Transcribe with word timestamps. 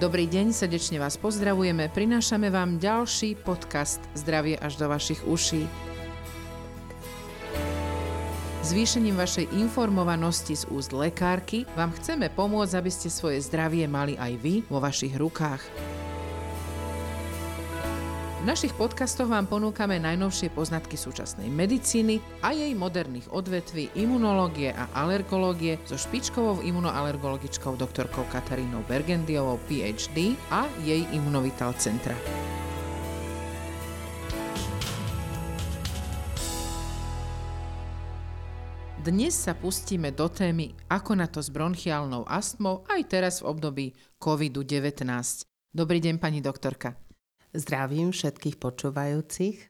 Dobrý 0.00 0.24
deň, 0.24 0.56
srdečne 0.56 0.96
vás 0.96 1.20
pozdravujeme. 1.20 1.92
Prinášame 1.92 2.48
vám 2.48 2.80
ďalší 2.80 3.36
podcast 3.36 4.00
Zdravie 4.16 4.56
až 4.56 4.80
do 4.80 4.88
vašich 4.88 5.20
uší. 5.28 5.68
Zvýšením 8.64 9.12
vašej 9.12 9.52
informovanosti 9.60 10.56
z 10.56 10.64
úst 10.72 10.96
lekárky 10.96 11.68
vám 11.76 11.92
chceme 12.00 12.32
pomôcť, 12.32 12.80
aby 12.80 12.88
ste 12.88 13.12
svoje 13.12 13.44
zdravie 13.44 13.84
mali 13.84 14.16
aj 14.16 14.40
vy 14.40 14.64
vo 14.72 14.80
vašich 14.80 15.20
rukách. 15.20 15.60
V 18.40 18.48
našich 18.48 18.72
podcastoch 18.72 19.28
vám 19.28 19.44
ponúkame 19.44 20.00
najnovšie 20.00 20.48
poznatky 20.56 20.96
súčasnej 20.96 21.52
medicíny 21.52 22.24
a 22.40 22.56
jej 22.56 22.72
moderných 22.72 23.28
odvetví 23.28 23.92
imunológie 23.92 24.72
a 24.72 24.88
alergológie 24.96 25.76
so 25.84 26.00
špičkovou 26.00 26.64
imunoalergologičkou 26.64 27.76
doktorkou 27.76 28.24
Katarínou 28.32 28.80
Bergendiovou 28.88 29.60
PhD 29.68 30.40
a 30.48 30.64
jej 30.80 31.04
Imunovital 31.12 31.76
Centra. 31.76 32.16
Dnes 39.04 39.36
sa 39.36 39.52
pustíme 39.52 40.16
do 40.16 40.32
témy, 40.32 40.72
ako 40.88 41.12
na 41.12 41.28
to 41.28 41.44
s 41.44 41.52
bronchiálnou 41.52 42.24
astmou 42.24 42.88
aj 42.88 43.04
teraz 43.04 43.44
v 43.44 43.52
období 43.52 43.86
COVID-19. 44.16 45.04
Dobrý 45.76 46.00
deň, 46.00 46.16
pani 46.16 46.40
doktorka. 46.40 47.09
Zdravím 47.50 48.14
všetkých 48.14 48.56
počúvajúcich. 48.56 49.68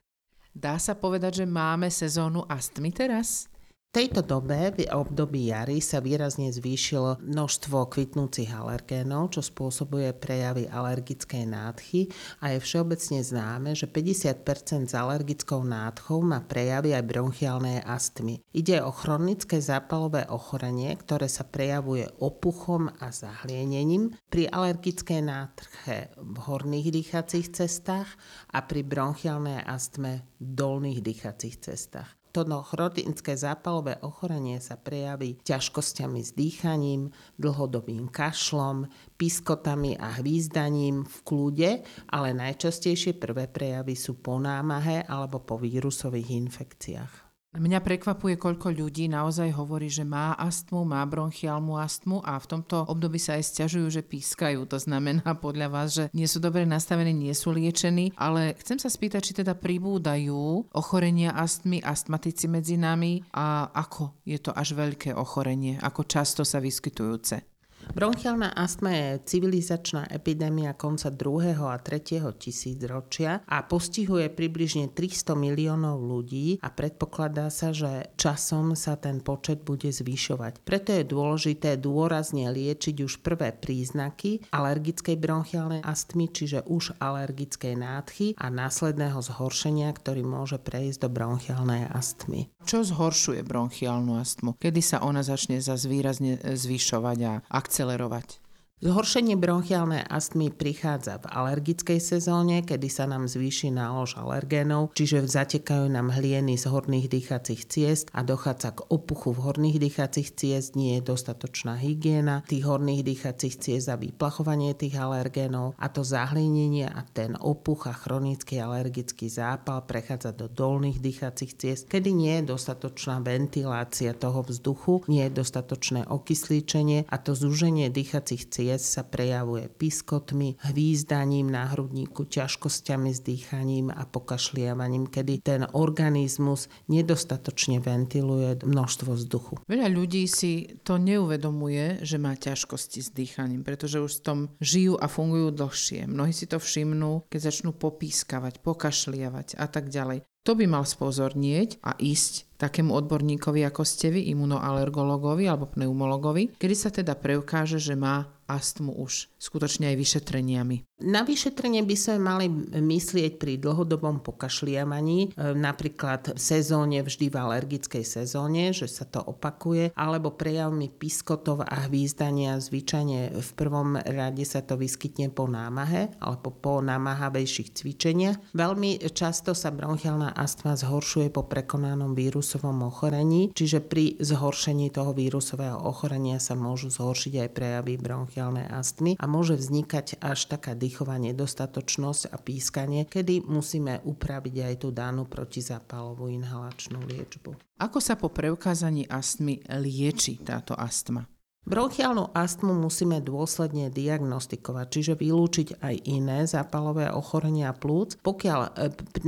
Dá 0.55 0.79
sa 0.79 0.95
povedať, 0.95 1.43
že 1.43 1.45
máme 1.49 1.89
sezónu 1.91 2.45
astmy 2.47 2.95
teraz? 2.95 3.50
Tejto 3.91 4.23
dobe, 4.23 4.71
v 4.71 4.87
období 4.87 5.51
jary, 5.51 5.83
sa 5.83 5.99
výrazne 5.99 6.47
zvýšilo 6.47 7.19
množstvo 7.27 7.91
kvitnúcich 7.91 8.47
alergénov, 8.47 9.35
čo 9.35 9.43
spôsobuje 9.43 10.15
prejavy 10.15 10.63
alergickej 10.71 11.43
nádchy 11.43 12.07
a 12.39 12.55
je 12.55 12.63
všeobecne 12.63 13.19
známe, 13.19 13.75
že 13.75 13.91
50% 13.91 14.87
s 14.87 14.95
alergickou 14.95 15.67
nádchou 15.67 16.23
má 16.23 16.39
prejavy 16.39 16.95
aj 16.95 17.03
bronchiálnej 17.03 17.83
astmy. 17.83 18.39
Ide 18.55 18.79
o 18.79 18.95
chronické 18.95 19.59
zápalové 19.59 20.23
ochorenie, 20.31 20.95
ktoré 20.95 21.27
sa 21.27 21.43
prejavuje 21.43 22.07
opuchom 22.23 22.87
a 22.95 23.11
zahlienením 23.11 24.15
pri 24.31 24.47
alergickej 24.55 25.19
nádche 25.19 26.15
v 26.15 26.35
horných 26.39 26.95
dýchacích 26.95 27.59
cestách 27.59 28.07
a 28.55 28.63
pri 28.63 28.87
bronchiálnej 28.87 29.67
astme 29.67 30.23
v 30.39 30.47
dolných 30.55 31.03
dýchacích 31.03 31.59
cestách. 31.59 32.20
Toto 32.31 32.63
chronické 32.63 33.35
zápalové 33.35 33.99
ochorenie 34.03 34.63
sa 34.63 34.79
prejaví 34.79 35.43
ťažkosťami 35.43 36.19
s 36.23 36.31
dýchaním, 36.31 37.11
dlhodobým 37.35 38.07
kašlom, 38.07 38.87
piskotami 39.19 39.99
a 39.99 40.19
hvízdaním 40.23 41.03
v 41.03 41.17
kľude, 41.27 41.71
ale 42.07 42.31
najčastejšie 42.31 43.19
prvé 43.19 43.51
prejavy 43.51 43.99
sú 43.99 44.19
po 44.23 44.39
námahe 44.39 45.03
alebo 45.07 45.43
po 45.43 45.59
vírusových 45.59 46.31
infekciách. 46.47 47.30
Mňa 47.51 47.83
prekvapuje, 47.83 48.39
koľko 48.39 48.71
ľudí 48.71 49.11
naozaj 49.11 49.51
hovorí, 49.59 49.91
že 49.91 50.07
má 50.07 50.31
astmu, 50.39 50.87
má 50.87 51.03
bronchiálnu 51.03 51.75
astmu 51.75 52.23
a 52.23 52.39
v 52.39 52.47
tomto 52.47 52.87
období 52.87 53.19
sa 53.19 53.35
aj 53.35 53.43
stiažujú, 53.43 53.91
že 53.91 54.07
pískajú. 54.07 54.63
To 54.71 54.79
znamená 54.79 55.35
podľa 55.43 55.67
vás, 55.67 55.91
že 55.91 56.07
nie 56.15 56.31
sú 56.31 56.39
dobre 56.39 56.63
nastavení, 56.63 57.11
nie 57.11 57.35
sú 57.35 57.51
liečení, 57.51 58.15
ale 58.15 58.55
chcem 58.55 58.79
sa 58.79 58.87
spýtať, 58.87 59.19
či 59.19 59.33
teda 59.43 59.59
pribúdajú 59.59 60.71
ochorenia 60.71 61.35
astmy, 61.35 61.83
astmatici 61.83 62.47
medzi 62.47 62.79
nami 62.79 63.19
a 63.35 63.67
ako 63.67 64.23
je 64.23 64.39
to 64.39 64.55
až 64.55 64.71
veľké 64.71 65.11
ochorenie, 65.11 65.75
ako 65.83 66.07
často 66.07 66.47
sa 66.47 66.63
vyskytujúce. 66.63 67.50
Bronchiálna 67.91 68.55
astma 68.55 68.95
je 68.95 69.19
civilizačná 69.27 70.07
epidémia 70.07 70.71
konca 70.79 71.11
2. 71.11 71.59
a 71.59 71.75
3. 71.75 72.23
tisícročia 72.39 73.43
a 73.43 73.67
postihuje 73.67 74.31
približne 74.31 74.95
300 74.95 75.35
miliónov 75.35 75.99
ľudí 75.99 76.55
a 76.63 76.71
predpokladá 76.71 77.51
sa, 77.51 77.75
že 77.75 78.15
časom 78.15 78.79
sa 78.79 78.95
ten 78.95 79.19
počet 79.19 79.67
bude 79.67 79.91
zvyšovať. 79.91 80.63
Preto 80.63 80.95
je 80.95 81.03
dôležité 81.03 81.75
dôrazne 81.75 82.47
liečiť 82.47 82.95
už 83.03 83.19
prvé 83.19 83.51
príznaky 83.51 84.47
alergickej 84.55 85.19
bronchiálnej 85.19 85.83
astmy, 85.83 86.31
čiže 86.31 86.63
už 86.71 86.95
alergickej 86.95 87.75
nádchy 87.75 88.27
a 88.39 88.47
následného 88.47 89.19
zhoršenia, 89.19 89.91
ktorý 89.91 90.23
môže 90.23 90.63
prejsť 90.63 91.03
do 91.03 91.09
bronchiálnej 91.11 91.91
astmy. 91.91 92.47
Čo 92.63 92.87
zhoršuje 92.87 93.43
bronchiálnu 93.43 94.15
astmu? 94.15 94.55
Kedy 94.55 94.79
sa 94.79 95.03
ona 95.03 95.27
začne 95.27 95.59
zase 95.59 95.91
výrazne 95.91 96.39
zvyšovať 96.39 97.19
a 97.27 97.33
akcelerovať? 97.81 98.40
Zhoršenie 98.81 99.37
bronchiálnej 99.37 100.01
astmy 100.09 100.49
prichádza 100.49 101.21
v 101.21 101.29
alergickej 101.29 102.01
sezóne, 102.01 102.65
kedy 102.65 102.89
sa 102.89 103.05
nám 103.05 103.29
zvýši 103.29 103.69
nálož 103.69 104.17
alergénov, 104.17 104.97
čiže 104.97 105.21
zatekajú 105.29 105.85
nám 105.85 106.09
hlieny 106.09 106.57
z 106.57 106.65
horných 106.65 107.05
dýchacích 107.05 107.69
ciest 107.69 108.09
a 108.09 108.25
dochádza 108.25 108.73
k 108.73 108.89
opuchu 108.89 109.37
v 109.37 109.45
horných 109.45 109.77
dýchacích 109.77 110.33
ciest, 110.33 110.73
nie 110.73 110.97
je 110.97 111.13
dostatočná 111.13 111.77
hygiena 111.77 112.41
tých 112.49 112.65
horných 112.65 113.05
dýchacích 113.05 113.61
ciest 113.61 113.85
a 113.85 114.01
vyplachovanie 114.01 114.73
tých 114.73 114.97
alergénov 114.97 115.77
a 115.77 115.85
to 115.85 116.01
zahlinenie 116.01 116.89
a 116.89 117.05
ten 117.05 117.37
opuch 117.37 117.85
a 117.85 117.93
chronický 117.93 118.65
alergický 118.65 119.29
zápal 119.29 119.85
prechádza 119.85 120.33
do 120.33 120.49
dolných 120.49 120.97
dýchacích 120.97 121.53
ciest, 121.53 121.85
kedy 121.85 122.09
nie 122.17 122.33
je 122.41 122.57
dostatočná 122.57 123.21
ventilácia 123.21 124.17
toho 124.17 124.41
vzduchu, 124.41 125.05
nie 125.05 125.29
je 125.29 125.37
dostatočné 125.37 126.09
okyslíčenie 126.09 127.05
a 127.05 127.21
to 127.21 127.37
zúženie 127.37 127.93
dýchacích 127.93 128.49
ciest 128.49 128.70
pies 128.71 128.87
sa 128.87 129.03
prejavuje 129.03 129.67
piskotmi, 129.67 130.55
hvízdaním 130.71 131.51
na 131.51 131.67
hrudníku, 131.75 132.23
ťažkosťami 132.23 133.11
s 133.11 133.19
dýchaním 133.19 133.91
a 133.91 134.07
pokašliavaním, 134.07 135.11
kedy 135.11 135.43
ten 135.43 135.67
organizmus 135.75 136.71
nedostatočne 136.87 137.83
ventiluje 137.83 138.63
množstvo 138.63 139.11
vzduchu. 139.19 139.53
Veľa 139.67 139.91
ľudí 139.91 140.23
si 140.31 140.79
to 140.87 140.95
neuvedomuje, 140.95 141.99
že 142.07 142.15
má 142.15 142.31
ťažkosti 142.39 143.03
s 143.03 143.11
dýchaním, 143.11 143.67
pretože 143.67 143.99
už 143.99 144.23
v 144.23 144.23
tom 144.23 144.39
žijú 144.63 144.95
a 144.95 145.11
fungujú 145.11 145.51
dlhšie. 145.51 146.07
Mnohí 146.07 146.31
si 146.31 146.47
to 146.47 146.55
všimnú, 146.55 147.27
keď 147.27 147.51
začnú 147.51 147.75
popískavať, 147.75 148.63
pokašliavať 148.63 149.59
a 149.59 149.67
tak 149.67 149.91
ďalej. 149.91 150.23
To 150.41 150.57
by 150.57 150.65
mal 150.65 150.89
spozornieť 150.89 151.77
a 151.85 151.93
ísť 152.01 152.50
takému 152.61 152.93
odborníkovi 152.93 153.65
ako 153.65 153.81
ste 153.81 154.13
vy, 154.13 154.29
imunoalergologovi 154.37 155.49
alebo 155.49 155.65
pneumologovi, 155.65 156.53
kedy 156.61 156.75
sa 156.77 156.93
teda 156.93 157.17
preukáže, 157.17 157.81
že 157.81 157.97
má 157.97 158.29
astmu 158.51 158.91
už 158.99 159.31
skutočne 159.39 159.95
aj 159.95 159.95
vyšetreniami. 159.95 160.83
Na 161.07 161.23
vyšetrenie 161.23 161.81
by 161.81 161.95
sme 161.97 162.17
mali 162.21 162.45
myslieť 162.77 163.41
pri 163.41 163.57
dlhodobom 163.57 164.21
pokašliavaní, 164.21 165.33
e, 165.33 165.57
napríklad 165.57 166.35
v 166.35 166.41
sezóne, 166.41 167.01
vždy 167.01 167.31
v 167.31 167.39
alergickej 167.39 168.05
sezóne, 168.05 168.75
že 168.75 168.85
sa 168.85 169.07
to 169.07 169.23
opakuje, 169.23 169.95
alebo 169.97 170.35
prejavmi 170.35 170.91
piskotov 170.91 171.65
a 171.65 171.89
hvízdania, 171.89 172.61
zvyčajne 172.61 173.39
v 173.39 173.51
prvom 173.57 173.97
rade 173.97 174.45
sa 174.45 174.61
to 174.61 174.77
vyskytne 174.77 175.33
po 175.33 175.49
námahe 175.49 176.13
alebo 176.21 176.53
po 176.53 176.83
námahavejších 176.83 177.81
cvičeniach. 177.81 178.53
Veľmi 178.53 179.01
často 179.15 179.57
sa 179.57 179.73
bronchiálna 179.73 180.37
astma 180.37 180.77
zhoršuje 180.77 181.33
po 181.33 181.47
prekonanom 181.47 182.13
vírusovom 182.51 182.83
ochorení, 182.83 183.47
čiže 183.55 183.79
pri 183.79 184.19
zhoršení 184.19 184.91
toho 184.91 185.15
vírusového 185.15 185.79
ochorenia 185.87 186.35
sa 186.35 186.51
môžu 186.51 186.91
zhoršiť 186.91 187.47
aj 187.47 187.49
prejavy 187.55 187.95
bronchiálnej 187.95 188.67
astmy 188.67 189.15
a 189.15 189.23
môže 189.23 189.55
vznikať 189.55 190.19
až 190.19 190.51
taká 190.51 190.75
dýchová 190.75 191.15
nedostatočnosť 191.15 192.27
a 192.27 192.35
pískanie, 192.35 193.07
kedy 193.07 193.47
musíme 193.47 194.03
upraviť 194.03 194.55
aj 194.67 194.73
tú 194.83 194.91
danú 194.91 195.23
protizápalovú 195.31 196.27
inhalačnú 196.27 196.99
liečbu. 197.07 197.55
Ako 197.79 198.03
sa 198.03 198.19
po 198.19 198.27
preukázaní 198.27 199.07
astmy 199.07 199.63
lieči 199.71 200.43
táto 200.43 200.75
astma? 200.75 201.23
Bronchiálnu 201.61 202.33
astmu 202.33 202.73
musíme 202.73 203.21
dôsledne 203.21 203.93
diagnostikovať, 203.93 204.85
čiže 204.89 205.13
vylúčiť 205.13 205.77
aj 205.77 205.95
iné 206.09 206.49
zápalové 206.49 207.13
ochorenia 207.13 207.69
plúc. 207.69 208.17
Pokiaľ 208.25 208.59
e, 208.65 208.69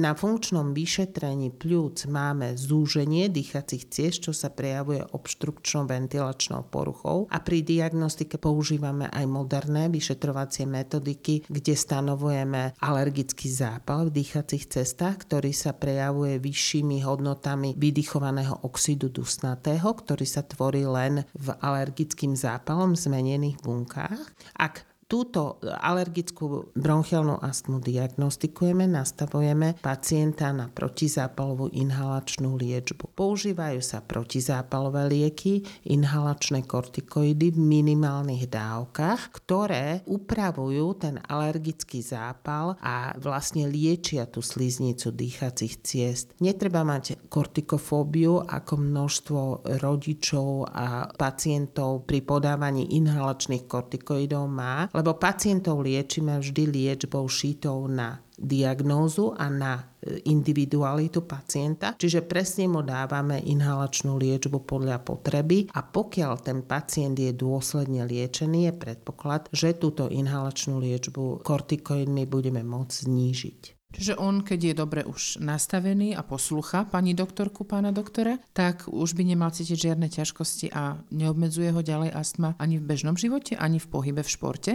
na 0.01 0.17
funkčnom 0.17 0.73
vyšetrení 0.73 1.53
plúc 1.53 2.09
máme 2.09 2.57
zúženie 2.57 3.29
dýchacích 3.29 3.85
ciest, 3.85 4.25
čo 4.25 4.33
sa 4.33 4.49
prejavuje 4.49 5.05
obštrukčnou 5.13 5.85
ventilačnou 5.85 6.65
poruchou 6.73 7.29
a 7.29 7.37
pri 7.37 7.61
diagnostike 7.61 8.41
používame 8.41 9.13
aj 9.13 9.29
moderné 9.29 9.93
vyšetrovacie 9.93 10.65
metodiky, 10.65 11.45
kde 11.45 11.77
stanovujeme 11.77 12.73
alergický 12.81 13.45
zápal 13.45 14.09
v 14.09 14.25
dýchacích 14.25 14.73
cestách, 14.73 15.29
ktorý 15.29 15.53
sa 15.53 15.77
prejavuje 15.77 16.41
vyššími 16.41 16.97
hodnotami 17.05 17.77
vydychovaného 17.77 18.65
oxidu 18.65 19.13
dusnatého, 19.13 19.85
ktorý 19.85 20.25
sa 20.25 20.41
tvorí 20.41 20.81
len 20.89 21.29
v 21.37 21.53
alergických 21.61 22.22
alergickým 22.23 22.39
zápalom 22.39 22.95
zmenených 22.95 23.59
bunkách. 23.59 24.15
Ak 24.55 24.87
túto 25.13 25.61
alergickú 25.61 26.73
bronchiálnu 26.73 27.37
astmu 27.37 27.77
diagnostikujeme, 27.85 28.89
nastavujeme 28.89 29.77
pacienta 29.77 30.49
na 30.49 30.73
protizápalovú 30.73 31.69
inhalačnú 31.69 32.57
liečbu. 32.57 33.13
Používajú 33.13 33.77
sa 33.85 34.01
protizápalové 34.01 35.13
lieky, 35.13 35.61
inhalačné 35.85 36.65
kortikoidy 36.65 37.53
v 37.53 37.59
minimálnych 37.61 38.49
dávkach, 38.49 39.29
ktoré 39.37 40.01
upravujú 40.09 40.97
ten 40.97 41.21
alergický 41.29 42.01
zápal 42.01 42.73
a 42.81 43.13
vlastne 43.21 43.69
liečia 43.69 44.25
tú 44.25 44.41
sliznicu 44.41 45.13
dýchacích 45.13 45.85
ciest. 45.85 46.33
Netreba 46.41 46.81
mať 46.81 47.29
kortikofóbiu 47.29 48.49
ako 48.49 48.73
množstvo 48.81 49.41
rodičov 49.77 50.73
a 50.73 51.05
pacientov 51.13 52.09
pri 52.09 52.25
podávaní 52.25 52.97
inhalačných 52.97 53.69
kortikoidov 53.69 54.49
má, 54.49 54.89
lebo 55.03 55.19
pacientov 55.19 55.83
liečíme 55.83 56.39
vždy 56.39 56.63
liečbou 56.71 57.27
šítou 57.27 57.91
na 57.91 58.23
diagnózu 58.39 59.35
a 59.35 59.51
na 59.51 59.83
e, 59.99 60.23
individualitu 60.31 61.27
pacienta, 61.27 61.99
čiže 61.99 62.23
presne 62.23 62.71
mu 62.71 62.79
dávame 62.79 63.43
inhalačnú 63.43 64.15
liečbu 64.15 64.63
podľa 64.63 65.03
potreby 65.03 65.67
a 65.75 65.83
pokiaľ 65.83 66.33
ten 66.39 66.63
pacient 66.63 67.19
je 67.19 67.35
dôsledne 67.35 68.07
liečený, 68.07 68.71
je 68.71 68.73
predpoklad, 68.79 69.51
že 69.51 69.75
túto 69.75 70.07
inhalačnú 70.07 70.79
liečbu 70.79 71.43
kortikoidmi 71.43 72.23
budeme 72.23 72.63
môcť 72.63 72.95
znížiť. 73.03 73.83
Čiže 73.93 74.17
on, 74.17 74.41
keď 74.41 74.59
je 74.59 74.73
dobre 74.73 75.01
už 75.05 75.37
nastavený 75.37 76.17
a 76.17 76.25
poslucha 76.25 76.89
pani 76.89 77.13
doktorku, 77.13 77.61
pána 77.61 77.93
doktora, 77.93 78.41
tak 78.49 78.89
už 78.89 79.13
by 79.13 79.21
nemal 79.21 79.53
cítiť 79.53 79.93
žiadne 79.93 80.09
ťažkosti 80.09 80.73
a 80.73 80.97
neobmedzuje 81.13 81.69
ho 81.69 81.81
ďalej 81.85 82.09
astma 82.09 82.57
ani 82.57 82.81
v 82.81 82.89
bežnom 82.89 83.13
živote, 83.13 83.53
ani 83.53 83.77
v 83.77 83.87
pohybe 83.93 84.25
v 84.25 84.33
športe. 84.33 84.71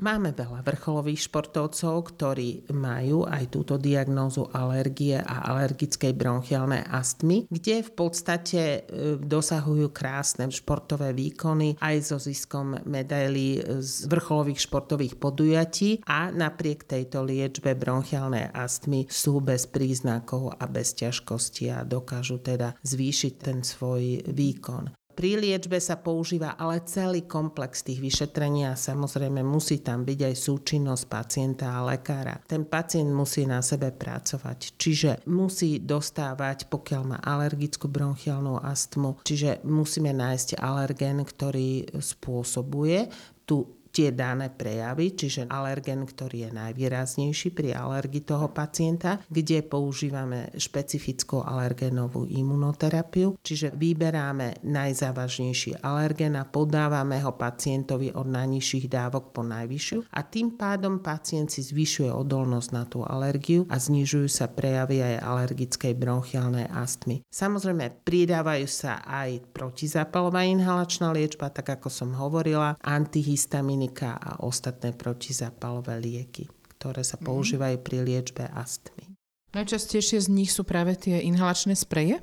Máme 0.00 0.32
veľa 0.32 0.64
vrcholových 0.64 1.28
športovcov, 1.28 2.16
ktorí 2.16 2.72
majú 2.72 3.28
aj 3.28 3.52
túto 3.52 3.76
diagnózu 3.76 4.48
alergie 4.48 5.20
a 5.20 5.52
alergickej 5.52 6.16
bronchiálnej 6.16 6.88
astmy, 6.88 7.44
kde 7.52 7.84
v 7.84 7.90
podstate 7.92 8.60
e, 8.64 8.80
dosahujú 9.20 9.92
krásne 9.92 10.48
športové 10.48 11.12
výkony 11.12 11.76
aj 11.84 11.96
so 12.00 12.16
ziskom 12.16 12.80
medailí 12.88 13.60
z 13.84 14.08
vrcholových 14.08 14.64
športových 14.64 15.20
podujatí 15.20 16.00
a 16.08 16.32
napriek 16.32 16.88
tejto 16.88 17.20
liečbe 17.20 17.76
bronchiálnej 17.76 18.56
astmy 18.56 19.04
sú 19.04 19.44
bez 19.44 19.68
príznakov 19.68 20.56
a 20.56 20.64
bez 20.64 20.96
ťažkosti 20.96 21.76
a 21.76 21.84
dokážu 21.84 22.40
teda 22.40 22.72
zvýšiť 22.80 23.32
ten 23.36 23.60
svoj 23.60 24.24
výkon. 24.32 24.99
Pri 25.20 25.36
liečbe 25.36 25.76
sa 25.76 26.00
používa 26.00 26.56
ale 26.56 26.80
celý 26.88 27.28
komplex 27.28 27.84
tých 27.84 28.00
vyšetrení 28.00 28.64
a 28.64 28.72
samozrejme 28.72 29.44
musí 29.44 29.84
tam 29.84 30.00
byť 30.08 30.16
aj 30.16 30.34
súčinnosť 30.48 31.04
pacienta 31.12 31.76
a 31.76 31.84
lekára. 31.84 32.40
Ten 32.48 32.64
pacient 32.64 33.12
musí 33.12 33.44
na 33.44 33.60
sebe 33.60 33.92
pracovať, 33.92 34.80
čiže 34.80 35.20
musí 35.28 35.76
dostávať, 35.76 36.72
pokiaľ 36.72 37.02
má 37.04 37.18
alergickú 37.20 37.84
bronchiálnu 37.92 38.64
astmu, 38.64 39.20
čiže 39.20 39.60
musíme 39.68 40.08
nájsť 40.16 40.56
alergén, 40.56 41.20
ktorý 41.20 42.00
spôsobuje 42.00 43.12
tú 43.44 43.79
tie 43.90 44.14
dané 44.14 44.54
prejavy, 44.54 45.18
čiže 45.18 45.50
alergen, 45.50 46.06
ktorý 46.06 46.46
je 46.46 46.50
najvýraznejší 46.54 47.50
pri 47.50 47.74
alergii 47.74 48.22
toho 48.22 48.54
pacienta, 48.54 49.18
kde 49.26 49.66
používame 49.66 50.54
špecifickú 50.54 51.42
alergenovú 51.42 52.30
imunoterapiu, 52.30 53.34
čiže 53.42 53.74
vyberáme 53.74 54.62
najzávažnejší 54.62 55.82
alergen 55.82 56.38
a 56.38 56.46
podávame 56.46 57.18
ho 57.18 57.34
pacientovi 57.34 58.14
od 58.14 58.30
najnižších 58.30 58.86
dávok 58.86 59.34
po 59.34 59.42
najvyššiu 59.42 60.14
a 60.14 60.20
tým 60.22 60.54
pádom 60.54 61.02
pacient 61.02 61.50
si 61.50 61.66
zvyšuje 61.66 62.14
odolnosť 62.14 62.68
na 62.70 62.86
tú 62.86 63.02
alergiu 63.02 63.66
a 63.66 63.76
znižujú 63.76 64.30
sa 64.30 64.46
prejavy 64.46 65.02
aj 65.02 65.14
alergickej 65.26 65.92
bronchiálnej 65.98 66.70
astmy. 66.70 67.26
Samozrejme, 67.26 68.06
pridávajú 68.06 68.66
sa 68.70 69.02
aj 69.02 69.50
protizápalová 69.50 70.46
inhalačná 70.46 71.10
liečba, 71.10 71.50
tak 71.50 71.74
ako 71.74 71.88
som 71.90 72.10
hovorila, 72.14 72.78
antihistamín 72.80 73.79
klinika 73.80 74.20
a 74.20 74.44
ostatné 74.44 74.92
protizápalové 74.92 75.96
lieky, 75.96 76.44
ktoré 76.76 77.00
sa 77.00 77.16
mhm. 77.16 77.24
používajú 77.24 77.76
pri 77.80 77.96
liečbe 78.04 78.44
astmy. 78.52 79.16
Najčastejšie 79.56 80.20
z 80.20 80.28
nich 80.28 80.52
sú 80.52 80.68
práve 80.68 81.00
tie 81.00 81.24
inhalačné 81.24 81.72
spreje? 81.74 82.20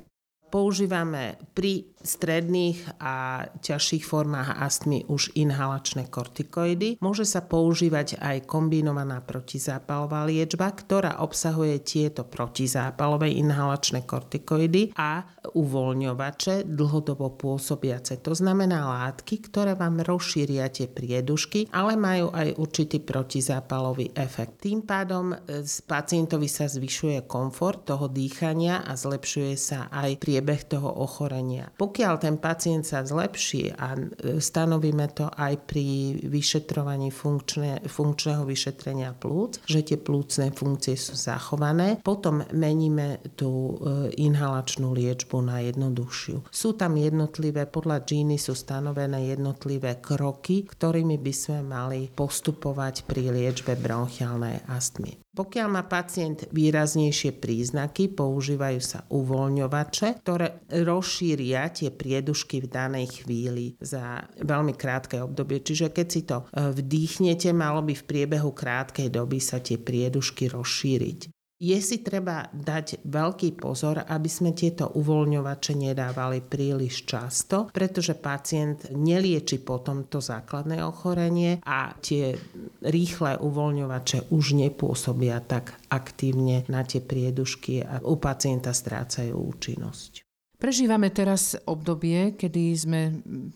Používame 0.48 1.36
pri 1.52 1.84
stredných 2.00 2.96
a 2.96 3.44
ťažších 3.60 4.08
formách 4.08 4.56
astmy 4.56 5.04
už 5.04 5.36
inhalačné 5.36 6.08
kortikoidy. 6.08 6.96
Môže 7.04 7.28
sa 7.28 7.44
používať 7.44 8.16
aj 8.16 8.48
kombinovaná 8.48 9.20
protizápalová 9.20 10.24
liečba, 10.24 10.72
ktorá 10.72 11.20
obsahuje 11.20 11.84
tieto 11.84 12.24
protizápalové 12.24 13.36
inhalačné 13.36 14.08
kortikoidy 14.08 14.96
a 14.96 15.28
uvoľňovače 15.52 16.64
dlhodobo 16.64 17.36
pôsobiace. 17.36 18.24
To 18.24 18.32
znamená 18.32 18.88
látky, 18.88 19.44
ktoré 19.52 19.76
vám 19.76 20.00
rozšíria 20.00 20.72
tie 20.72 20.88
priedušky, 20.88 21.68
ale 21.76 22.00
majú 22.00 22.32
aj 22.32 22.56
určitý 22.56 23.04
protizápalový 23.04 24.16
efekt. 24.16 24.64
Tým 24.64 24.80
pádom 24.88 25.36
z 25.44 25.74
pacientovi 25.84 26.48
sa 26.48 26.64
zvyšuje 26.64 27.28
komfort 27.28 27.84
toho 27.84 28.08
dýchania 28.08 28.80
a 28.88 28.96
zlepšuje 28.96 29.52
sa 29.58 29.92
aj 29.92 30.16
pri 30.16 30.38
priebeh 30.38 30.70
toho 30.70 31.02
ochorenia. 31.02 31.66
Pokiaľ 31.88 32.14
ten 32.20 32.36
pacient 32.36 32.84
sa 32.84 33.00
zlepší 33.00 33.72
a 33.72 33.96
e, 33.96 34.36
stanovíme 34.44 35.08
to 35.16 35.24
aj 35.24 35.56
pri 35.64 36.20
vyšetrovaní 36.20 37.08
funkčné, 37.08 37.80
funkčného 37.88 38.44
vyšetrenia 38.44 39.16
plúc, 39.16 39.64
že 39.64 39.80
tie 39.80 39.96
plúcne 39.96 40.52
funkcie 40.52 41.00
sú 41.00 41.16
zachované, 41.16 41.96
potom 42.04 42.44
meníme 42.52 43.24
tú 43.40 43.80
e, 43.80 44.12
inhalačnú 44.20 44.92
liečbu 44.92 45.40
na 45.40 45.64
jednoduchšiu. 45.64 46.52
Sú 46.52 46.76
tam 46.76 47.00
jednotlivé, 47.00 47.64
podľa 47.64 48.04
Gini 48.04 48.36
sú 48.36 48.52
stanovené 48.52 49.32
jednotlivé 49.32 49.96
kroky, 50.04 50.68
ktorými 50.68 51.16
by 51.16 51.32
sme 51.32 51.64
mali 51.64 52.12
postupovať 52.12 53.08
pri 53.08 53.32
liečbe 53.32 53.80
bronchiálnej 53.80 54.68
astmy. 54.68 55.16
Pokiaľ 55.36 55.68
má 55.70 55.84
pacient 55.86 56.48
výraznejšie 56.50 57.36
príznaky, 57.36 58.10
používajú 58.16 58.80
sa 58.80 59.04
uvoľňovače, 59.12 60.08
ktoré 60.24 60.66
rozšíria 60.72 61.68
tie 61.70 61.92
priedušky 61.92 62.64
v 62.64 62.68
danej 62.68 63.06
chvíli 63.22 63.76
za 63.78 64.24
veľmi 64.40 64.74
krátke 64.74 65.20
obdobie. 65.20 65.62
Čiže 65.62 65.94
keď 65.94 66.06
si 66.08 66.22
to 66.24 66.42
e, 66.48 66.72
vdýchnete, 66.74 67.54
malo 67.54 67.84
by 67.84 67.94
v 67.94 68.06
priebehu 68.08 68.50
krátkej 68.50 69.12
doby 69.12 69.38
sa 69.38 69.62
tie 69.62 69.78
priedušky 69.78 70.50
rozšíriť 70.50 71.37
je 71.58 71.78
si 71.82 72.06
treba 72.06 72.46
dať 72.54 73.02
veľký 73.02 73.58
pozor, 73.58 74.06
aby 74.06 74.30
sme 74.30 74.54
tieto 74.54 74.94
uvoľňovače 74.94 75.74
nedávali 75.74 76.38
príliš 76.38 77.02
často, 77.02 77.66
pretože 77.74 78.14
pacient 78.14 78.94
nelieči 78.94 79.58
potom 79.58 80.06
to 80.06 80.22
základné 80.22 80.86
ochorenie 80.86 81.58
a 81.66 81.90
tie 81.98 82.38
rýchle 82.86 83.42
uvoľňovače 83.42 84.30
už 84.30 84.54
nepôsobia 84.54 85.42
tak 85.42 85.74
aktívne 85.90 86.62
na 86.70 86.86
tie 86.86 87.02
priedušky 87.02 87.82
a 87.82 87.98
u 88.06 88.14
pacienta 88.22 88.70
strácajú 88.70 89.34
účinnosť. 89.34 90.27
Prežívame 90.58 91.14
teraz 91.14 91.54
obdobie, 91.70 92.34
kedy 92.34 92.62
sme 92.74 93.00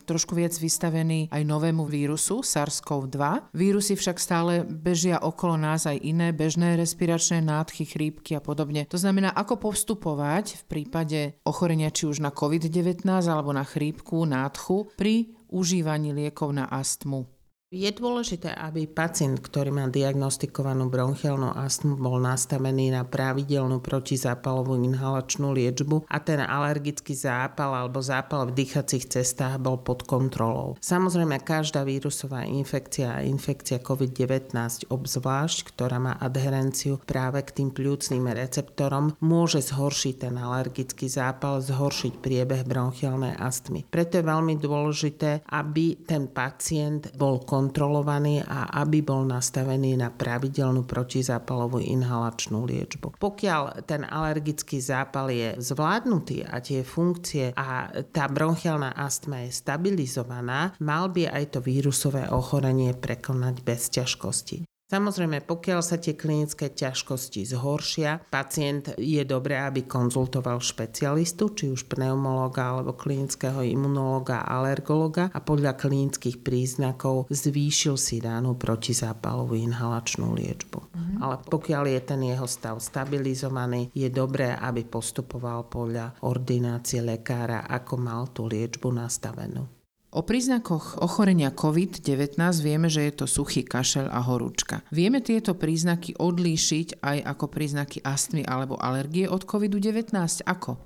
trošku 0.07 0.39
viac 0.39 0.55
vystavení 0.55 1.27
aj 1.35 1.43
novému 1.43 1.83
vírusu 1.83 2.39
SARS-CoV-2. 2.39 3.51
Vírusy 3.51 3.99
však 3.99 4.15
stále 4.15 4.63
bežia 4.63 5.19
okolo 5.19 5.59
nás 5.59 5.83
aj 5.83 5.99
iné 5.99 6.31
bežné 6.31 6.79
respiračné 6.79 7.43
nádchy, 7.43 7.83
chrípky 7.83 8.39
a 8.39 8.41
podobne. 8.41 8.87
To 8.87 8.95
znamená, 8.95 9.35
ako 9.35 9.59
postupovať 9.59 10.63
v 10.63 10.63
prípade 10.63 11.19
ochorenia 11.43 11.91
či 11.91 12.07
už 12.07 12.23
na 12.23 12.31
COVID-19 12.31 13.03
alebo 13.03 13.51
na 13.51 13.67
chrípku, 13.67 14.23
nádchu 14.23 14.87
pri 14.95 15.35
užívaní 15.51 16.15
liekov 16.15 16.55
na 16.55 16.71
astmu. 16.71 17.27
Je 17.73 17.89
dôležité, 17.89 18.53
aby 18.53 18.85
pacient, 18.85 19.41
ktorý 19.41 19.73
má 19.73 19.89
diagnostikovanú 19.89 20.93
bronchiálnu 20.93 21.57
astmu, 21.57 21.97
bol 21.97 22.21
nastavený 22.21 22.93
na 22.93 23.01
pravidelnú 23.01 23.81
protizápalovú 23.81 24.77
inhalačnú 24.77 25.49
liečbu 25.49 26.05
a 26.05 26.21
ten 26.21 26.37
alergický 26.37 27.17
zápal 27.17 27.73
alebo 27.73 27.97
zápal 27.97 28.45
v 28.45 28.61
dýchacích 28.61 29.17
cestách 29.17 29.57
bol 29.57 29.81
pod 29.81 30.05
kontrolou. 30.05 30.77
Samozrejme, 30.85 31.41
každá 31.41 31.81
vírusová 31.81 32.45
infekcia 32.45 33.17
a 33.17 33.25
infekcia 33.25 33.81
COVID-19 33.81 34.53
obzvlášť, 34.93 35.73
ktorá 35.73 35.97
má 35.97 36.13
adherenciu 36.21 37.01
práve 37.01 37.41
k 37.41 37.57
tým 37.57 37.73
pľúcným 37.73 38.37
receptorom, 38.37 39.17
môže 39.17 39.65
zhoršiť 39.65 40.29
ten 40.29 40.37
alergický 40.37 41.09
zápal, 41.09 41.57
zhoršiť 41.57 42.21
priebeh 42.21 42.69
bronchiálnej 42.69 43.33
astmy. 43.33 43.81
Preto 43.89 44.21
je 44.21 44.29
veľmi 44.29 44.61
dôležité, 44.61 45.49
aby 45.49 46.05
ten 46.05 46.29
pacient 46.29 47.09
bol 47.17 47.41
kontrolovaný 47.41 47.62
kontrolovaný 47.63 48.43
a 48.43 48.83
aby 48.83 48.99
bol 48.99 49.23
nastavený 49.23 49.95
na 49.95 50.11
pravidelnú 50.11 50.83
protizápalovú 50.83 51.79
inhalačnú 51.79 52.67
liečbu. 52.67 53.15
Pokiaľ 53.15 53.87
ten 53.87 54.03
alergický 54.03 54.83
zápal 54.83 55.31
je 55.31 55.55
zvládnutý 55.63 56.43
a 56.43 56.59
tie 56.59 56.83
funkcie 56.83 57.55
a 57.55 57.87
tá 58.11 58.27
bronchiálna 58.27 58.91
astma 58.99 59.47
je 59.47 59.55
stabilizovaná, 59.55 60.75
mal 60.83 61.07
by 61.07 61.31
aj 61.31 61.55
to 61.55 61.59
vírusové 61.63 62.27
ochorenie 62.27 62.91
prekonať 62.91 63.55
bez 63.63 63.87
ťažkosti. 63.95 64.72
Samozrejme, 64.93 65.41
pokiaľ 65.41 65.81
sa 65.81 65.97
tie 65.97 66.13
klinické 66.13 66.69
ťažkosti 66.69 67.49
zhoršia, 67.49 68.29
pacient 68.29 68.93
je 68.93 69.25
dobré, 69.25 69.57
aby 69.57 69.89
konzultoval 69.89 70.61
špecialistu, 70.61 71.49
či 71.57 71.73
už 71.73 71.89
pneumologa 71.89 72.69
alebo 72.69 72.93
klinického 72.93 73.65
imunológa, 73.65 74.45
alergologa 74.45 75.33
a 75.33 75.41
podľa 75.41 75.81
klinických 75.81 76.45
príznakov 76.45 77.25
zvýšil 77.33 77.97
si 77.97 78.21
danú 78.21 78.53
protizápalovú 78.53 79.57
inhalačnú 79.57 80.37
liečbu. 80.37 80.79
Mhm. 80.93 81.15
Ale 81.25 81.41
pokiaľ 81.41 81.83
je 81.89 82.01
ten 82.05 82.21
jeho 82.29 82.45
stav 82.45 82.77
stabilizovaný, 82.77 83.89
je 83.97 84.13
dobré, 84.13 84.53
aby 84.53 84.85
postupoval 84.85 85.73
podľa 85.73 86.21
ordinácie 86.21 87.01
lekára, 87.01 87.65
ako 87.65 87.97
mal 87.97 88.29
tú 88.29 88.45
liečbu 88.45 88.93
nastavenú. 88.93 89.72
O 90.13 90.21
príznakoch 90.21 91.01
ochorenia 91.01 91.49
COVID-19 91.49 92.37
vieme, 92.61 92.85
že 92.85 93.09
je 93.09 93.13
to 93.17 93.25
suchý 93.25 93.65
kašel 93.65 94.05
a 94.13 94.21
horúčka. 94.21 94.85
Vieme 94.93 95.25
tieto 95.25 95.57
príznaky 95.57 96.21
odlíšiť 96.21 97.01
aj 97.01 97.17
ako 97.33 97.45
príznaky 97.49 98.05
astmy 98.05 98.45
alebo 98.45 98.77
alergie 98.77 99.25
od 99.25 99.41
COVID-19? 99.41 100.13
Ako? 100.45 100.77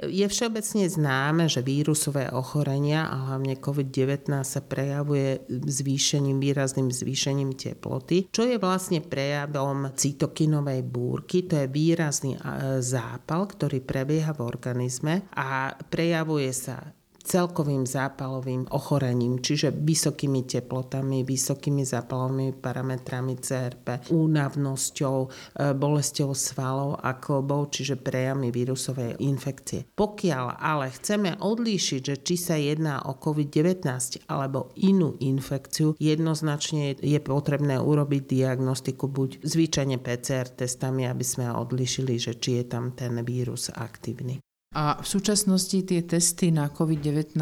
Je 0.00 0.24
všeobecne 0.24 0.88
známe, 0.88 1.44
že 1.44 1.60
vírusové 1.60 2.32
ochorenia 2.32 3.04
a 3.12 3.28
hlavne 3.28 3.60
COVID-19 3.60 4.32
sa 4.48 4.64
prejavuje 4.64 5.44
zvýšením, 5.52 6.40
výrazným 6.40 6.88
zvýšením 6.88 7.52
teploty, 7.52 8.32
čo 8.32 8.48
je 8.48 8.56
vlastne 8.56 9.04
prejavom 9.04 9.92
cytokinovej 9.92 10.80
búrky. 10.88 11.44
To 11.52 11.60
je 11.60 11.68
výrazný 11.68 12.40
zápal, 12.80 13.44
ktorý 13.44 13.84
prebieha 13.84 14.32
v 14.32 14.40
organizme 14.40 15.28
a 15.36 15.76
prejavuje 15.76 16.48
sa 16.56 16.80
celkovým 17.30 17.86
zápalovým 17.86 18.66
ochorením, 18.74 19.38
čiže 19.38 19.70
vysokými 19.70 20.42
teplotami, 20.50 21.22
vysokými 21.22 21.86
zápalovými 21.86 22.58
parametrami 22.58 23.38
CRP, 23.38 24.10
únavnosťou, 24.10 25.18
e, 25.22 25.28
bolesťou 25.78 26.34
svalov 26.34 26.98
a 26.98 27.14
klbov, 27.14 27.70
čiže 27.70 28.02
prejavmi 28.02 28.50
vírusovej 28.50 29.22
infekcie. 29.22 29.86
Pokiaľ 29.94 30.58
ale 30.58 30.90
chceme 30.90 31.38
odlíšiť, 31.38 32.00
že 32.02 32.16
či 32.18 32.34
sa 32.34 32.58
jedná 32.58 33.06
o 33.06 33.14
COVID-19 33.14 34.26
alebo 34.26 34.74
inú 34.82 35.14
infekciu, 35.22 35.94
jednoznačne 36.02 36.98
je 36.98 37.20
potrebné 37.22 37.78
urobiť 37.78 38.26
diagnostiku 38.26 39.06
buď 39.06 39.46
zvyčajne 39.46 40.02
PCR 40.02 40.50
testami, 40.50 41.06
aby 41.06 41.22
sme 41.22 41.46
odlišili, 41.54 42.18
že 42.18 42.34
či 42.42 42.58
je 42.58 42.64
tam 42.66 42.90
ten 42.90 43.22
vírus 43.22 43.70
aktívny. 43.70 44.42
A 44.70 45.02
v 45.02 45.06
súčasnosti 45.06 45.82
tie 45.82 46.06
testy 46.06 46.54
na 46.54 46.70
COVID-19 46.70 47.34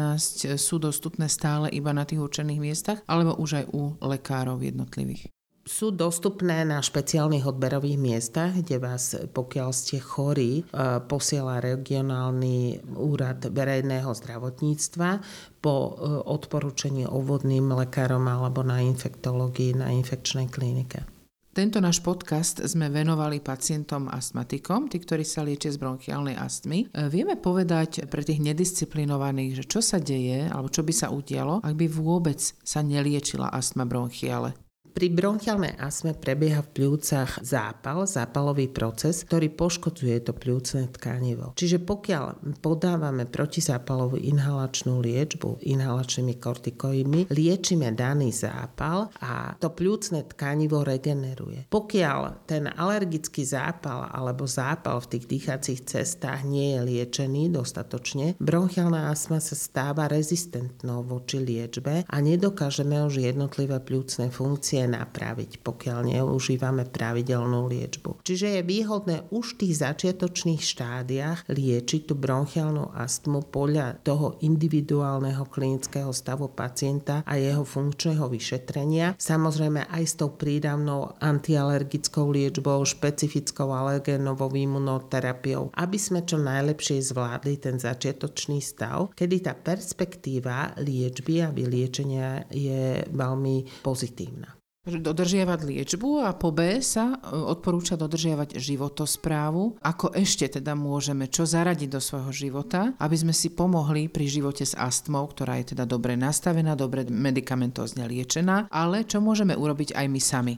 sú 0.57 0.75
dostupné 0.81 1.29
stále 1.29 1.69
iba 1.69 1.93
na 1.93 2.01
tých 2.01 2.25
určených 2.25 2.57
miestach, 2.57 2.99
alebo 3.05 3.37
už 3.37 3.61
aj 3.61 3.65
u 3.69 3.93
lekárov 4.01 4.57
jednotlivých? 4.65 5.29
sú 5.69 5.93
dostupné 5.93 6.65
na 6.65 6.81
špeciálnych 6.81 7.45
odberových 7.45 8.01
miestach, 8.01 8.57
kde 8.57 8.81
vás, 8.81 9.13
pokiaľ 9.13 9.69
ste 9.69 10.01
chorí, 10.01 10.65
e, 10.65 10.73
posiela 11.05 11.61
regionálny 11.61 12.89
úrad 12.97 13.45
verejného 13.53 14.09
zdravotníctva 14.09 15.21
po 15.61 15.75
e, 15.77 15.91
odporúčení 16.25 17.05
obvodným 17.05 17.69
lekárom 17.69 18.25
alebo 18.25 18.65
na 18.65 18.81
infektológii 18.81 19.77
na 19.77 19.93
infekčnej 19.93 20.49
klinike. 20.49 21.18
Tento 21.59 21.83
náš 21.83 21.99
podcast 21.99 22.63
sme 22.63 22.87
venovali 22.87 23.43
pacientom 23.43 24.07
astmatikom, 24.07 24.87
tí, 24.87 24.95
ktorí 24.95 25.27
sa 25.27 25.43
liečia 25.43 25.67
z 25.67 25.75
bronchiálnej 25.75 26.39
astmy. 26.39 26.87
E, 26.87 27.11
vieme 27.11 27.35
povedať 27.35 28.07
pre 28.07 28.23
tých 28.23 28.39
nedisciplinovaných, 28.39 29.59
že 29.59 29.67
čo 29.67 29.83
sa 29.83 29.99
deje, 29.99 30.47
alebo 30.47 30.71
čo 30.71 30.87
by 30.87 30.93
sa 30.95 31.11
udialo, 31.11 31.59
ak 31.59 31.75
by 31.75 31.91
vôbec 31.91 32.39
sa 32.63 32.79
neliečila 32.79 33.51
astma 33.51 33.83
bronchiale. 33.83 34.68
Pri 34.89 35.07
bronchiálnej 35.13 35.77
astme 35.77 36.17
prebieha 36.17 36.65
v 36.65 36.71
pľúcach 36.73 37.39
zápal, 37.45 38.09
zápalový 38.09 38.67
proces, 38.67 39.23
ktorý 39.23 39.53
poškodzuje 39.53 40.17
to 40.25 40.33
pľúcne 40.33 40.89
tkanivo. 40.91 41.53
Čiže 41.55 41.79
pokiaľ 41.85 42.57
podávame 42.59 43.29
protizápalovú 43.29 44.17
inhalačnú 44.17 44.99
liečbu 44.99 45.61
inhalačnými 45.61 46.35
kortikoidmi, 46.41 47.29
liečíme 47.29 47.93
daný 47.93 48.33
zápal 48.33 49.13
a 49.21 49.53
to 49.61 49.69
pľúcne 49.71 50.25
tkanivo 50.35 50.81
regeneruje. 50.81 51.69
Pokiaľ 51.69 52.49
ten 52.49 52.67
alergický 52.67 53.45
zápal 53.45 54.09
alebo 54.09 54.49
zápal 54.49 54.99
v 55.05 55.17
tých 55.17 55.25
dýchacích 55.29 55.79
cestách 55.85 56.43
nie 56.43 56.75
je 56.75 56.79
liečený 56.83 57.53
dostatočne, 57.53 58.35
bronchiálna 58.41 59.13
astma 59.13 59.37
sa 59.37 59.53
stáva 59.53 60.09
rezistentnou 60.09 61.05
voči 61.05 61.37
liečbe 61.39 62.03
a 62.09 62.15
nedokážeme 62.19 62.99
už 63.05 63.21
jednotlivé 63.23 63.77
pľúcne 63.79 64.33
funkcie 64.33 64.78
vie 64.79 64.87
napraviť, 64.87 65.59
pokiaľ 65.59 66.15
neužívame 66.15 66.87
pravidelnú 66.87 67.67
liečbu. 67.67 68.23
Čiže 68.23 68.47
je 68.55 68.61
výhodné 68.63 69.27
už 69.27 69.59
v 69.59 69.67
tých 69.67 69.83
začiatočných 69.83 70.63
štádiách 70.63 71.51
liečiť 71.51 72.07
tú 72.07 72.15
bronchiálnu 72.15 72.95
astmu 72.95 73.51
podľa 73.51 73.99
toho 74.07 74.39
individuálneho 74.39 75.43
klinického 75.51 76.15
stavu 76.15 76.47
pacienta 76.55 77.27
a 77.27 77.35
jeho 77.35 77.67
funkčného 77.67 78.31
vyšetrenia. 78.31 79.19
Samozrejme 79.19 79.91
aj 79.91 80.03
s 80.07 80.13
tou 80.15 80.31
prídavnou 80.31 81.19
antialergickou 81.19 82.31
liečbou, 82.31 82.79
špecifickou 82.87 83.75
alergénovou 83.75 84.55
imunoterapiou, 84.55 85.75
aby 85.75 85.97
sme 85.99 86.23
čo 86.23 86.39
najlepšie 86.39 87.03
zvládli 87.03 87.59
ten 87.59 87.75
začiatočný 87.75 88.63
stav, 88.63 89.11
kedy 89.11 89.43
tá 89.43 89.53
perspektíva 89.59 90.71
liečby 90.79 91.43
a 91.43 91.51
vyliečenia 91.51 92.47
je 92.47 93.03
veľmi 93.11 93.83
pozitívna 93.83 94.59
dodržiavať 94.87 95.59
liečbu 95.67 96.23
a 96.23 96.31
po 96.31 96.55
B 96.55 96.79
sa 96.79 97.19
e, 97.19 97.35
odporúča 97.35 97.99
dodržiavať 97.99 98.55
životosprávu, 98.55 99.83
ako 99.83 100.15
ešte 100.15 100.47
teda 100.47 100.71
môžeme 100.73 101.27
čo 101.27 101.43
zaradiť 101.43 101.89
do 101.91 101.99
svojho 101.99 102.31
života, 102.31 102.95
aby 102.95 103.15
sme 103.19 103.35
si 103.35 103.51
pomohli 103.51 104.07
pri 104.07 104.25
živote 104.31 104.63
s 104.63 104.73
astmou, 104.79 105.27
ktorá 105.27 105.59
je 105.59 105.75
teda 105.75 105.83
dobre 105.83 106.15
nastavená, 106.15 106.79
dobre 106.79 107.03
medikamentozne 107.03 108.07
liečená, 108.07 108.71
ale 108.71 109.03
čo 109.03 109.19
môžeme 109.19 109.53
urobiť 109.53 109.93
aj 109.99 110.05
my 110.07 110.21
sami. 110.23 110.55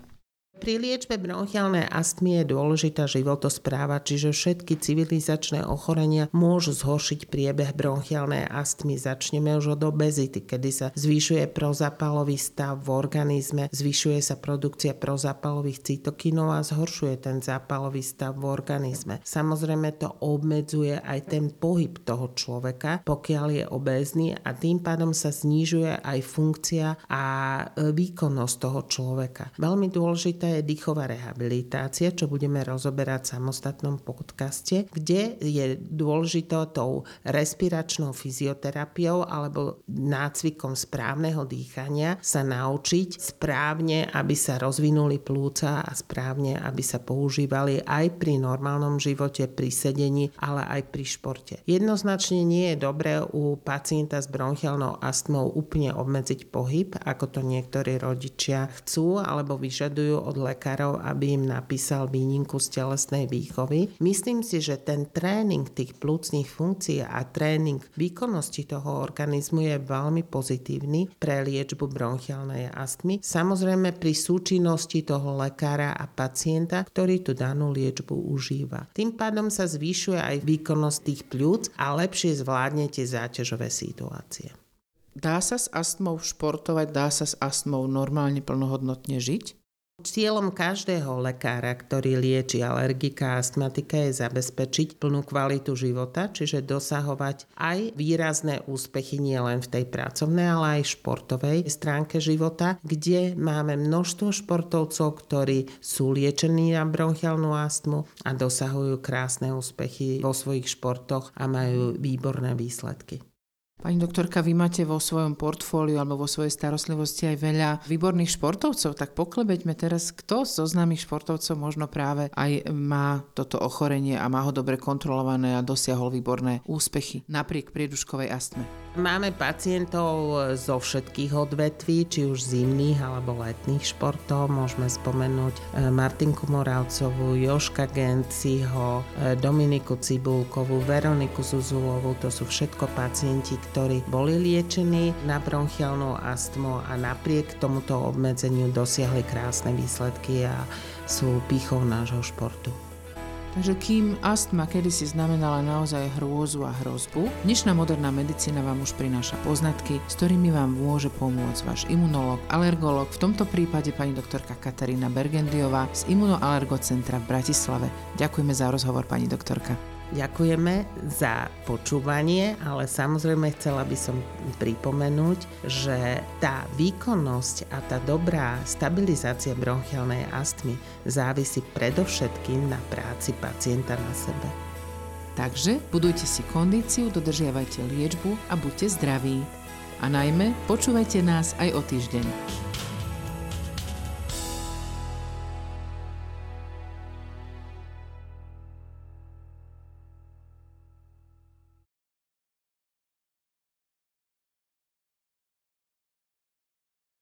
Pri 0.61 0.77
liečbe 0.77 1.17
bronchiálnej 1.17 1.89
astmy 1.89 2.37
je 2.37 2.53
dôležitá 2.53 3.09
životospráva, 3.09 3.97
čiže 3.97 4.29
všetky 4.29 4.77
civilizačné 4.77 5.65
ochorenia 5.65 6.29
môžu 6.37 6.77
zhoršiť 6.77 7.33
priebeh 7.33 7.73
bronchiálnej 7.73 8.45
astmy. 8.45 8.93
Začneme 8.93 9.57
už 9.57 9.73
od 9.73 9.89
obezity, 9.89 10.45
kedy 10.45 10.69
sa 10.69 10.87
zvyšuje 10.93 11.49
prozapalový 11.49 12.37
stav 12.37 12.77
v 12.77 12.93
organizme, 12.93 13.73
zvyšuje 13.73 14.21
sa 14.21 14.37
produkcia 14.37 14.93
prozapalových 14.93 15.81
cytokinov 15.81 16.53
a 16.53 16.61
zhoršuje 16.61 17.25
ten 17.25 17.41
zápalový 17.41 18.05
stav 18.05 18.37
v 18.37 18.45
organizme. 18.45 19.17
Samozrejme 19.25 19.97
to 19.97 20.13
obmedzuje 20.21 20.93
aj 21.01 21.25
ten 21.25 21.49
pohyb 21.49 21.97
toho 22.05 22.37
človeka, 22.37 23.01
pokiaľ 23.01 23.47
je 23.49 23.65
obézny 23.65 24.37
a 24.37 24.53
tým 24.53 24.77
pádom 24.85 25.09
sa 25.09 25.33
znižuje 25.33 26.05
aj 26.05 26.19
funkcia 26.21 27.09
a 27.09 27.23
výkonnosť 27.73 28.55
toho 28.61 28.85
človeka. 28.85 29.49
Veľmi 29.57 29.89
dôležité 29.89 30.50
je 30.59 30.67
dýchová 30.67 31.07
rehabilitácia, 31.07 32.11
čo 32.11 32.27
budeme 32.27 32.65
rozoberať 32.65 33.21
v 33.23 33.31
samostatnom 33.37 33.95
podcaste, 34.01 34.89
kde 34.91 35.39
je 35.39 35.77
dôležitá 35.79 36.67
tou 36.73 37.07
respiračnou 37.23 38.11
fyzioterapiou 38.11 39.23
alebo 39.23 39.83
nácvikom 39.87 40.75
správneho 40.75 41.47
dýchania 41.47 42.19
sa 42.19 42.43
naučiť 42.43 43.21
správne, 43.21 44.09
aby 44.11 44.35
sa 44.35 44.57
rozvinuli 44.57 45.21
plúca 45.21 45.85
a 45.85 45.91
správne, 45.95 46.57
aby 46.59 46.83
sa 46.83 46.99
používali 46.99 47.79
aj 47.85 48.17
pri 48.17 48.41
normálnom 48.41 48.97
živote, 48.97 49.47
pri 49.47 49.69
sedení, 49.69 50.33
ale 50.41 50.65
aj 50.67 50.81
pri 50.89 51.05
športe. 51.05 51.55
Jednoznačne 51.69 52.41
nie 52.43 52.73
je 52.73 52.81
dobré 52.81 53.21
u 53.21 53.55
pacienta 53.61 54.17
s 54.17 54.27
bronchiálnou 54.27 54.97
astmou 54.99 55.53
úplne 55.53 55.93
obmedziť 55.93 56.49
pohyb, 56.49 56.97
ako 57.01 57.25
to 57.29 57.41
niektorí 57.45 58.01
rodičia 58.01 58.71
chcú 58.81 59.21
alebo 59.21 59.57
vyžadujú 59.57 60.17
od 60.17 60.35
lekárov, 60.41 60.97
aby 61.05 61.37
im 61.37 61.45
napísal 61.45 62.09
výnimku 62.09 62.57
z 62.57 62.81
telesnej 62.81 63.29
výchovy. 63.29 64.01
Myslím 64.01 64.41
si, 64.41 64.57
že 64.57 64.81
ten 64.81 65.13
tréning 65.13 65.69
tých 65.69 65.95
plúcnych 66.01 66.49
funkcií 66.49 67.05
a 67.05 67.21
tréning 67.29 67.77
výkonnosti 67.93 68.65
toho 68.65 69.05
organizmu 69.05 69.61
je 69.61 69.77
veľmi 69.77 70.25
pozitívny 70.25 71.13
pre 71.21 71.45
liečbu 71.45 71.85
bronchiálnej 71.85 72.73
astmy. 72.73 73.21
Samozrejme 73.21 73.93
pri 73.93 74.17
súčinnosti 74.17 75.05
toho 75.05 75.37
lekára 75.37 75.93
a 75.93 76.09
pacienta, 76.09 76.81
ktorý 76.81 77.21
tú 77.21 77.37
danú 77.37 77.69
liečbu 77.69 78.33
užíva. 78.33 78.89
Tým 78.97 79.13
pádom 79.13 79.53
sa 79.53 79.69
zvyšuje 79.69 80.17
aj 80.17 80.37
výkonnosť 80.41 80.99
tých 81.05 81.21
pľúc 81.29 81.63
a 81.77 81.93
lepšie 81.93 82.41
zvládnete 82.41 83.05
záťažové 83.05 83.69
situácie. 83.69 84.49
Dá 85.11 85.43
sa 85.43 85.59
s 85.59 85.67
astmou 85.75 86.23
športovať, 86.23 86.87
dá 86.95 87.11
sa 87.11 87.27
s 87.27 87.35
astmou 87.43 87.83
normálne 87.83 88.39
plnohodnotne 88.39 89.19
žiť? 89.19 89.60
Cieľom 90.01 90.49
každého 90.49 91.21
lekára, 91.21 91.77
ktorý 91.77 92.17
lieči 92.17 92.65
alergika 92.65 93.37
a 93.37 93.45
astmatika 93.45 94.01
je 94.01 94.17
zabezpečiť 94.17 94.97
plnú 94.97 95.21
kvalitu 95.21 95.77
života, 95.77 96.27
čiže 96.27 96.65
dosahovať 96.65 97.45
aj 97.53 97.93
výrazné 97.93 98.65
úspechy 98.65 99.21
nielen 99.21 99.61
v 99.61 99.71
tej 99.77 99.85
pracovnej, 99.87 100.47
ale 100.49 100.67
aj 100.81 100.97
športovej 100.97 101.69
stránke 101.69 102.17
života, 102.17 102.81
kde 102.81 103.37
máme 103.37 103.77
množstvo 103.77 104.33
športovcov, 104.33 105.21
ktorí 105.21 105.69
sú 105.77 106.17
liečení 106.17 106.73
na 106.73 106.83
bronchiálnu 106.83 107.53
astmu 107.53 108.09
a 108.25 108.33
dosahujú 108.33 108.97
krásne 109.05 109.53
úspechy 109.53 110.19
vo 110.25 110.33
svojich 110.33 110.65
športoch 110.65 111.29
a 111.37 111.45
majú 111.45 111.93
výborné 111.95 112.57
výsledky. 112.57 113.30
Pani 113.81 113.97
doktorka, 113.97 114.45
vy 114.45 114.53
máte 114.53 114.85
vo 114.85 115.01
svojom 115.01 115.33
portfóliu 115.33 115.97
alebo 115.97 116.21
vo 116.21 116.29
svojej 116.29 116.53
starostlivosti 116.53 117.33
aj 117.33 117.37
veľa 117.41 117.69
výborných 117.89 118.37
športovcov, 118.37 118.93
tak 118.93 119.17
poklebeťme 119.17 119.73
teraz, 119.73 120.13
kto 120.13 120.45
zo 120.45 120.69
známych 120.69 121.01
športovcov 121.09 121.57
možno 121.57 121.89
práve 121.89 122.29
aj 122.37 122.69
má 122.69 123.25
toto 123.33 123.57
ochorenie 123.57 124.21
a 124.21 124.29
má 124.29 124.45
ho 124.45 124.53
dobre 124.53 124.77
kontrolované 124.77 125.57
a 125.57 125.65
dosiahol 125.65 126.13
výborné 126.13 126.61
úspechy 126.69 127.25
napriek 127.25 127.73
prieduškovej 127.73 128.29
astme. 128.29 128.80
Máme 128.91 129.31
pacientov 129.31 130.35
zo 130.59 130.75
všetkých 130.75 131.31
odvetví, 131.31 132.11
či 132.11 132.27
už 132.27 132.43
zimných 132.43 132.99
alebo 132.99 133.39
letných 133.39 133.87
športov. 133.87 134.51
Môžeme 134.51 134.91
spomenúť 134.91 135.55
e, 135.55 135.61
Martinku 135.87 136.51
Moravcovú, 136.51 137.39
Joška 137.39 137.87
Genciho, 137.87 138.99
e, 139.15 139.39
Dominiku 139.39 139.95
Cibulkovú, 139.95 140.83
Veroniku 140.83 141.39
Zuzulovú. 141.39 142.19
To 142.19 142.27
sú 142.27 142.43
všetko 142.43 142.91
pacienti, 142.91 143.55
ktorí 143.71 144.03
boli 144.11 144.35
liečení 144.35 145.15
na 145.23 145.39
bronchiálnu 145.39 146.19
astmu 146.19 146.83
a 146.83 146.91
napriek 146.99 147.63
tomuto 147.63 147.95
obmedzeniu 147.95 148.75
dosiahli 148.75 149.23
krásne 149.23 149.71
výsledky 149.71 150.43
a 150.43 150.67
sú 151.07 151.39
pichou 151.47 151.79
nášho 151.79 152.19
športu. 152.27 152.90
Takže 153.51 153.75
kým 153.83 154.15
astma 154.23 154.63
kedysi 154.63 155.11
znamenala 155.11 155.59
naozaj 155.59 156.15
hrôzu 156.15 156.63
a 156.63 156.71
hrozbu, 156.71 157.27
dnešná 157.43 157.75
moderná 157.75 158.07
medicína 158.07 158.63
vám 158.63 158.79
už 158.79 158.95
prináša 158.95 159.35
poznatky, 159.43 159.99
s 160.07 160.15
ktorými 160.15 160.55
vám 160.55 160.71
môže 160.71 161.11
pomôcť 161.11 161.67
váš 161.67 161.83
imunológ, 161.91 162.39
alergolog, 162.47 163.11
v 163.11 163.21
tomto 163.27 163.43
prípade 163.43 163.91
pani 163.91 164.15
doktorka 164.15 164.55
Katarína 164.55 165.11
Bergendiová 165.11 165.91
z 165.91 166.07
Imunoalergocentra 166.15 167.19
v 167.19 167.27
Bratislave. 167.27 167.87
Ďakujeme 168.15 168.55
za 168.55 168.71
rozhovor, 168.71 169.03
pani 169.03 169.27
doktorka. 169.27 169.90
Ďakujeme 170.11 170.83
za 171.07 171.47
počúvanie, 171.63 172.59
ale 172.67 172.83
samozrejme 172.83 173.55
chcela 173.55 173.87
by 173.87 173.95
som 173.95 174.19
pripomenúť, 174.59 175.39
že 175.63 176.19
tá 176.43 176.67
výkonnosť 176.75 177.71
a 177.71 177.79
tá 177.87 177.95
dobrá 178.03 178.59
stabilizácia 178.67 179.55
bronchiálnej 179.55 180.27
astmy 180.35 180.75
závisí 181.07 181.63
predovšetkým 181.71 182.67
na 182.67 182.79
práci 182.91 183.31
pacienta 183.39 183.95
na 183.95 184.11
sebe. 184.11 184.49
Takže 185.39 185.79
budujte 185.95 186.27
si 186.27 186.43
kondíciu, 186.51 187.07
dodržiavajte 187.07 187.79
liečbu 187.87 188.35
a 188.51 188.59
buďte 188.59 188.91
zdraví. 188.99 189.39
A 190.03 190.11
najmä 190.11 190.51
počúvajte 190.67 191.23
nás 191.23 191.55
aj 191.55 191.71
o 191.71 191.81
týždeň. 191.87 192.70